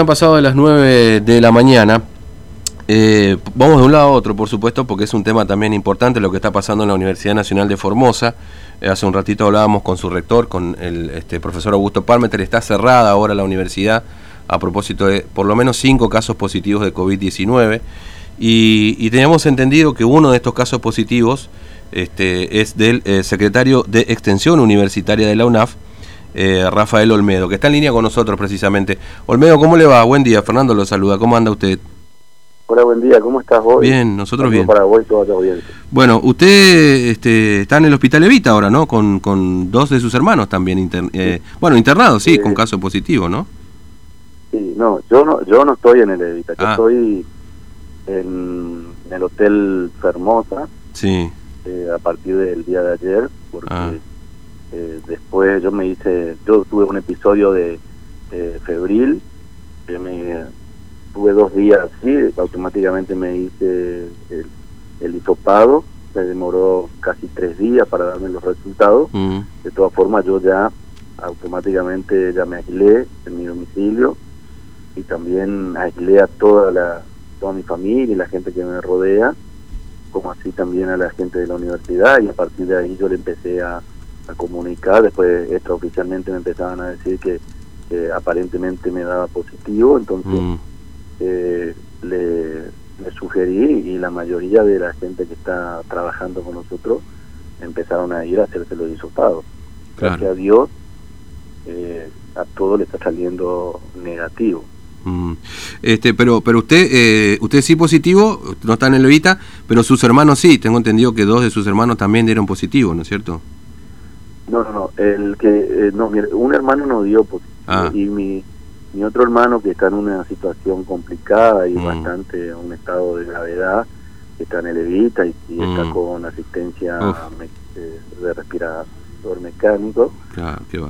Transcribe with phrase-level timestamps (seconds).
[0.00, 2.04] Han pasado de las 9 de la mañana.
[2.86, 6.20] Eh, vamos de un lado a otro, por supuesto, porque es un tema también importante
[6.20, 8.36] lo que está pasando en la Universidad Nacional de Formosa.
[8.80, 12.40] Eh, hace un ratito hablábamos con su rector, con el este, profesor Augusto Palmeter.
[12.42, 14.04] Está cerrada ahora la universidad
[14.46, 17.80] a propósito de por lo menos cinco casos positivos de COVID-19.
[18.38, 21.50] Y, teníamos entendido que uno de estos casos positivos
[21.90, 25.74] este, es del eh, secretario de Extensión Universitaria de la UNAF,
[26.34, 28.98] eh, Rafael Olmedo, que está en línea con nosotros precisamente.
[29.26, 30.02] Olmedo, ¿cómo le va?
[30.04, 31.78] Buen día, Fernando lo saluda, ¿cómo anda usted?
[32.70, 33.80] Hola, buen día, ¿cómo estás vos?
[33.80, 34.66] Bien, nosotros bien.
[34.66, 35.74] Para vos y toda la audiencia.
[35.90, 38.86] Bueno, usted este, está en el Hospital Evita ahora, ¿no?
[38.86, 43.46] Con, con dos de sus hermanos también, eh, bueno, internados, sí, con caso positivo, ¿no?
[44.50, 46.70] Sí, no, yo no, yo no estoy en el Evita, yo ah.
[46.72, 47.26] estoy
[48.06, 50.68] en, el Hotel Fermosa.
[50.92, 51.30] Sí.
[51.64, 53.68] Eh, a partir del día de ayer, porque...
[53.70, 53.92] Ah.
[54.72, 57.78] Eh, después yo me hice, yo tuve un episodio de
[58.64, 59.22] febril,
[59.86, 60.44] que me
[61.14, 64.46] tuve dos días así, automáticamente me hice el,
[65.00, 69.08] el hisopado, se demoró casi tres días para darme los resultados.
[69.12, 69.40] Mm.
[69.64, 70.70] De todas formas, yo ya
[71.18, 74.16] automáticamente ya me aislé en mi domicilio
[74.94, 77.02] y también aislé a toda la
[77.40, 79.32] toda mi familia y la gente que me rodea,
[80.10, 83.08] como así también a la gente de la universidad y a partir de ahí yo
[83.08, 83.80] le empecé a
[84.28, 87.40] a comunicar, después extraoficialmente me empezaban a decir que,
[88.14, 90.54] aparentemente me daba positivo, entonces mm.
[91.20, 97.00] eh, le, sugerí y la mayoría de la gente que está trabajando con nosotros
[97.62, 99.44] empezaron a ir a hacerse los hisopados.
[99.96, 100.68] Gracias a Dios,
[101.66, 104.64] eh, a todo le está saliendo negativo.
[105.04, 105.32] Mm.
[105.80, 110.04] Este, pero, pero usted, eh, usted sí positivo, no está en el Levita, pero sus
[110.04, 110.58] hermanos sí.
[110.58, 113.40] Tengo entendido que dos de sus hermanos también dieron positivo, ¿no es cierto?
[114.48, 114.90] No, no, no.
[114.96, 117.90] El que, eh, no, un hermano no dio positivo ah.
[117.92, 118.44] y mi,
[118.92, 121.84] mi otro hermano que está en una situación complicada y mm.
[121.84, 123.86] bastante, un estado de gravedad,
[124.38, 125.92] está en el Evita y, está mm.
[125.92, 126.98] con asistencia
[127.76, 128.86] eh, de respirador
[129.40, 130.12] mecánico.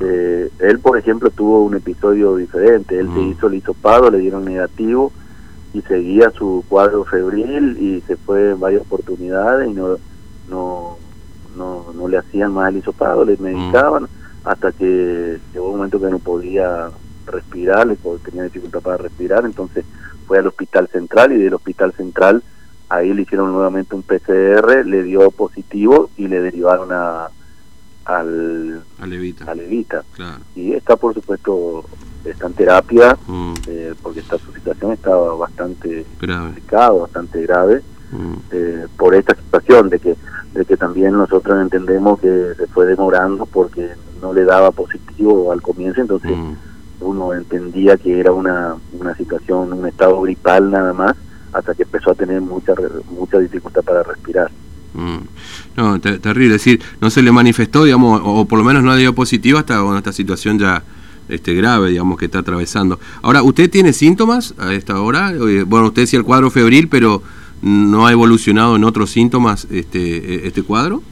[0.00, 2.98] eh, él, por ejemplo, tuvo un episodio diferente.
[2.98, 3.30] Él se mm.
[3.30, 5.12] hizo el hisopado, le dieron negativo
[5.75, 9.96] y seguía su cuadro febril y se fue en varias oportunidades y no,
[10.48, 10.96] no
[11.58, 14.08] no, no le hacían más el hisopado, le medicaban
[14.44, 16.88] hasta que llegó un momento que no podía
[17.26, 19.84] respirar, tenía dificultad para respirar, entonces
[20.26, 22.42] fue al hospital central y del hospital central
[22.88, 27.28] ahí le hicieron nuevamente un PCR, le dio positivo y le derivaron a
[28.04, 28.82] al
[29.50, 30.02] a Levita,
[30.56, 31.84] y está por supuesto
[32.25, 33.54] está en terapia mm.
[33.66, 37.82] eh, porque esta su situación estaba bastante complicada, bastante grave.
[38.50, 40.16] Eh, por esta situación de que
[40.54, 45.62] de que también nosotros entendemos que se fue demorando porque no le daba positivo al
[45.62, 46.52] comienzo, entonces mm.
[47.00, 51.14] uno entendía que era una, una situación, un estado gripal nada más,
[51.52, 52.74] hasta que empezó a tener mucha
[53.10, 54.50] mucha dificultad para respirar.
[54.94, 55.19] Mm.
[55.76, 59.14] No, terrible, es decir, no se le manifestó, digamos, o, por lo menos no dio
[59.14, 60.82] positivo hasta con esta situación ya
[61.28, 62.98] este grave, digamos, que está atravesando.
[63.22, 65.32] Ahora, ¿usted tiene síntomas a esta hora?
[65.66, 67.22] Bueno, usted decía el cuadro febril, pero
[67.60, 71.02] ¿No ha evolucionado en otros síntomas este, este cuadro?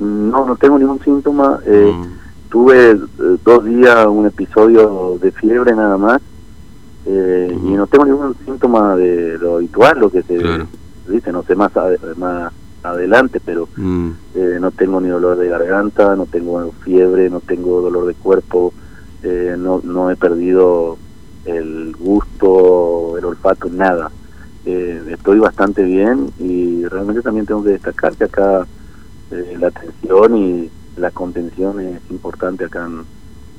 [0.00, 1.60] No, no tengo ningún síntoma.
[1.66, 2.48] Eh, mm.
[2.48, 2.98] Tuve eh,
[3.44, 6.20] dos días un episodio de fiebre nada más
[7.04, 10.38] eh, y no tengo ningún síntoma de lo habitual, lo que se
[11.08, 11.72] dice, no sé más,
[12.16, 12.52] más
[12.82, 14.10] adelante, pero mm.
[14.60, 18.72] no tengo ni dolor de garganta, no tengo fiebre, no tengo dolor de cuerpo,
[19.58, 20.96] no, no he perdido
[21.44, 24.10] el gusto, el olfato, nada
[24.66, 28.66] eh, estoy bastante bien y realmente también tengo que destacar que acá
[29.30, 32.88] eh, la atención y la contención es importante acá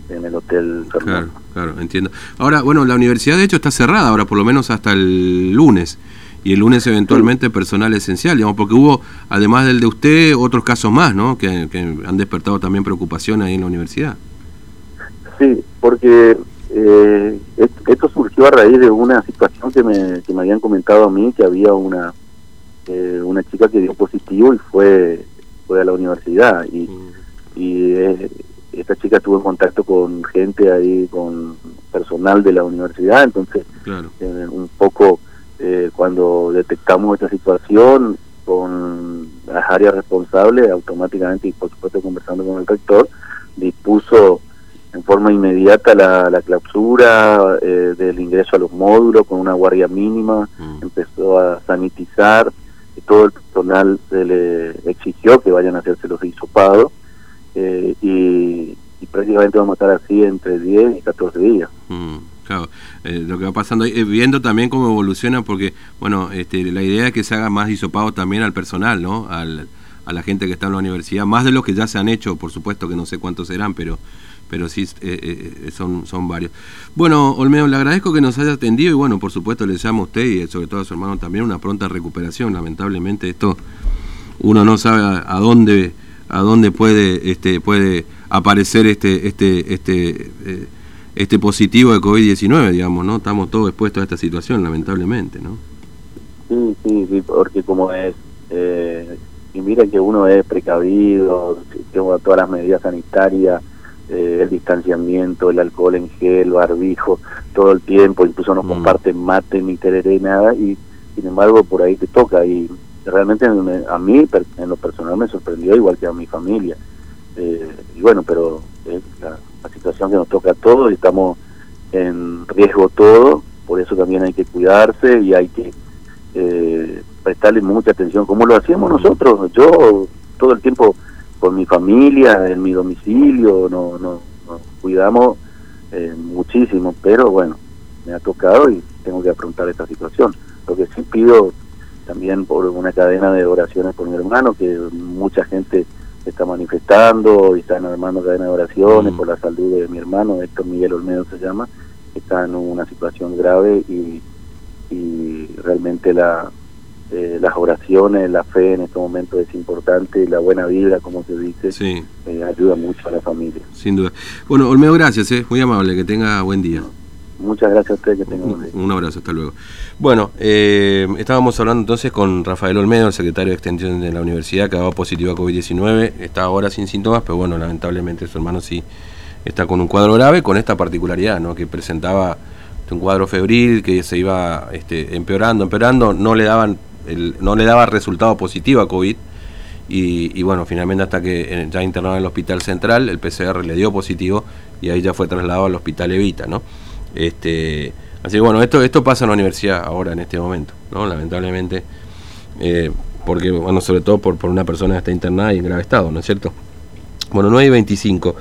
[0.09, 0.85] en, el hotel.
[0.99, 2.11] Claro, claro, entiendo.
[2.37, 5.97] Ahora, bueno, la universidad de hecho está cerrada ahora por lo menos hasta el lunes
[6.43, 10.91] y el lunes eventualmente personal esencial, digamos, porque hubo, además del de usted, otros casos
[10.91, 11.37] más, ¿no?
[11.37, 14.15] Que, que han despertado también preocupación ahí en la universidad.
[15.39, 16.37] Sí, porque
[16.77, 17.39] eh,
[17.87, 21.33] esto surgió a raíz de una situación que me, que me habían comentado a mí,
[21.35, 22.13] que había una
[22.87, 25.25] eh, una chica que dio positivo y fue,
[25.65, 26.65] fue a la universidad.
[26.71, 27.11] Y, mm.
[27.55, 28.29] y eh,
[28.73, 31.55] esta chica estuvo en contacto con gente ahí, con
[31.91, 33.65] personal de la universidad, entonces
[34.19, 35.19] eh, un poco
[35.95, 42.67] cuando detectamos esta situación con las áreas responsables, automáticamente y por supuesto conversando con el
[42.67, 43.09] rector,
[43.55, 44.41] dispuso
[44.95, 49.87] en forma inmediata la, la clausura eh, del ingreso a los módulos con una guardia
[49.87, 50.83] mínima, mm.
[50.83, 52.51] empezó a sanitizar,
[52.95, 56.91] y todo el personal se le exigió que vayan a hacerse los hisopados
[57.55, 58.77] eh, y,
[59.11, 61.69] prácticamente vamos a estar así entre 10 y 14 días.
[61.89, 62.17] Mm.
[62.45, 62.69] Claro,
[63.03, 67.07] eh, lo que va pasando ahí, viendo también cómo evoluciona, porque, bueno, este, la idea
[67.07, 69.27] es que se haga más hisopado también al personal, ¿no?
[69.29, 69.67] Al,
[70.05, 72.09] a la gente que está en la universidad, más de los que ya se han
[72.09, 73.97] hecho, por supuesto que no sé cuántos serán, pero
[74.47, 74.85] pero sí
[75.71, 76.51] son, son varios.
[76.93, 80.05] Bueno, Olmedo, le agradezco que nos haya atendido y bueno, por supuesto le llamo a
[80.05, 82.53] usted y sobre todo a su hermano también una pronta recuperación.
[82.53, 83.57] Lamentablemente esto
[84.39, 85.93] uno no sabe a, dónde
[86.29, 90.67] a dónde puede este puede aparecer este este este eh,
[91.15, 93.17] este positivo de COVID-19, digamos, ¿no?
[93.17, 95.57] Estamos todos expuestos a esta situación, lamentablemente, ¿no?
[96.49, 98.13] Sí, sí, sí, porque como es,
[98.49, 99.17] eh,
[99.55, 101.57] y mira que uno es precavido,
[101.93, 103.61] tengo todas las medidas sanitarias,
[104.09, 107.21] eh, el distanciamiento, el alcohol en gel, barbijo,
[107.53, 108.67] todo el tiempo, incluso no mm.
[108.67, 110.77] comparten mate ni tereré, nada, y
[111.15, 112.69] sin embargo por ahí te toca, y
[113.05, 116.75] realmente a mí, en lo personal, me sorprendió, igual que a mi familia.
[117.37, 119.37] Eh, y bueno, pero es la,
[119.73, 121.39] situación que nos toca a todos y estamos
[121.91, 125.71] en riesgo todo, por eso también hay que cuidarse y hay que
[126.35, 129.51] eh, prestarle mucha atención, como lo hacíamos nosotros.
[129.51, 130.07] Yo
[130.37, 130.95] todo el tiempo
[131.39, 134.21] con mi familia, en mi domicilio, no, no,
[134.79, 135.37] cuidamos
[135.91, 137.57] eh, muchísimo, pero bueno,
[138.05, 140.35] me ha tocado y tengo que afrontar esta situación.
[140.67, 141.51] Lo que sí pido
[142.05, 145.87] también por una cadena de oraciones por mi hermano, que mucha gente
[146.27, 149.17] está manifestando y están armando cadena de oraciones mm.
[149.17, 151.67] por la salud de mi hermano, Héctor Miguel Olmedo se llama,
[152.13, 154.21] está en una situación grave y,
[154.91, 156.51] y realmente la,
[157.11, 161.37] eh, las oraciones, la fe en este momento es importante, la buena vibra, como se
[161.37, 161.69] dice,
[162.25, 163.61] eh, ayuda mucho a la familia.
[163.73, 164.11] Sin duda.
[164.47, 166.81] Bueno, Olmedo, gracias, eh, muy amable, que tenga buen día.
[167.37, 168.71] Muchas gracias a usted, que tenga buen día.
[168.73, 169.53] Un abrazo, hasta luego.
[169.99, 174.77] Bueno, estábamos hablando entonces con Rafael Olmedo, el secretario de Extensión de la Universidad, que
[174.77, 178.83] ha dado positivo a COVID-19, está ahora sin síntomas, pero bueno, lamentablemente su hermano sí
[179.43, 181.53] está con un cuadro grave, con esta particularidad, ¿no?
[181.53, 182.35] que presentaba
[182.89, 186.77] un cuadro febril que se iba este, empeorando, empeorando, no le daban
[187.39, 189.15] no le daba resultado positivo a COVID.
[189.87, 193.91] Y, bueno, finalmente hasta que ya internado en el hospital central, el PCR le dio
[193.91, 194.43] positivo
[194.81, 196.63] y ahí ya fue trasladado al hospital Evita, ¿no?
[197.13, 197.93] Este,
[198.23, 201.05] así que bueno, esto, esto pasa en la universidad ahora, en este momento, ¿no?
[201.05, 201.83] Lamentablemente,
[202.59, 202.91] eh,
[203.25, 206.11] porque, bueno, sobre todo por, por una persona que está internada y en grave estado,
[206.11, 206.51] ¿no es cierto?
[207.31, 208.35] Bueno, 9 y 25.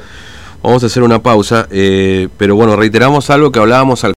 [0.63, 4.13] Vamos a hacer una pausa, eh, pero bueno, reiteramos algo que hablábamos al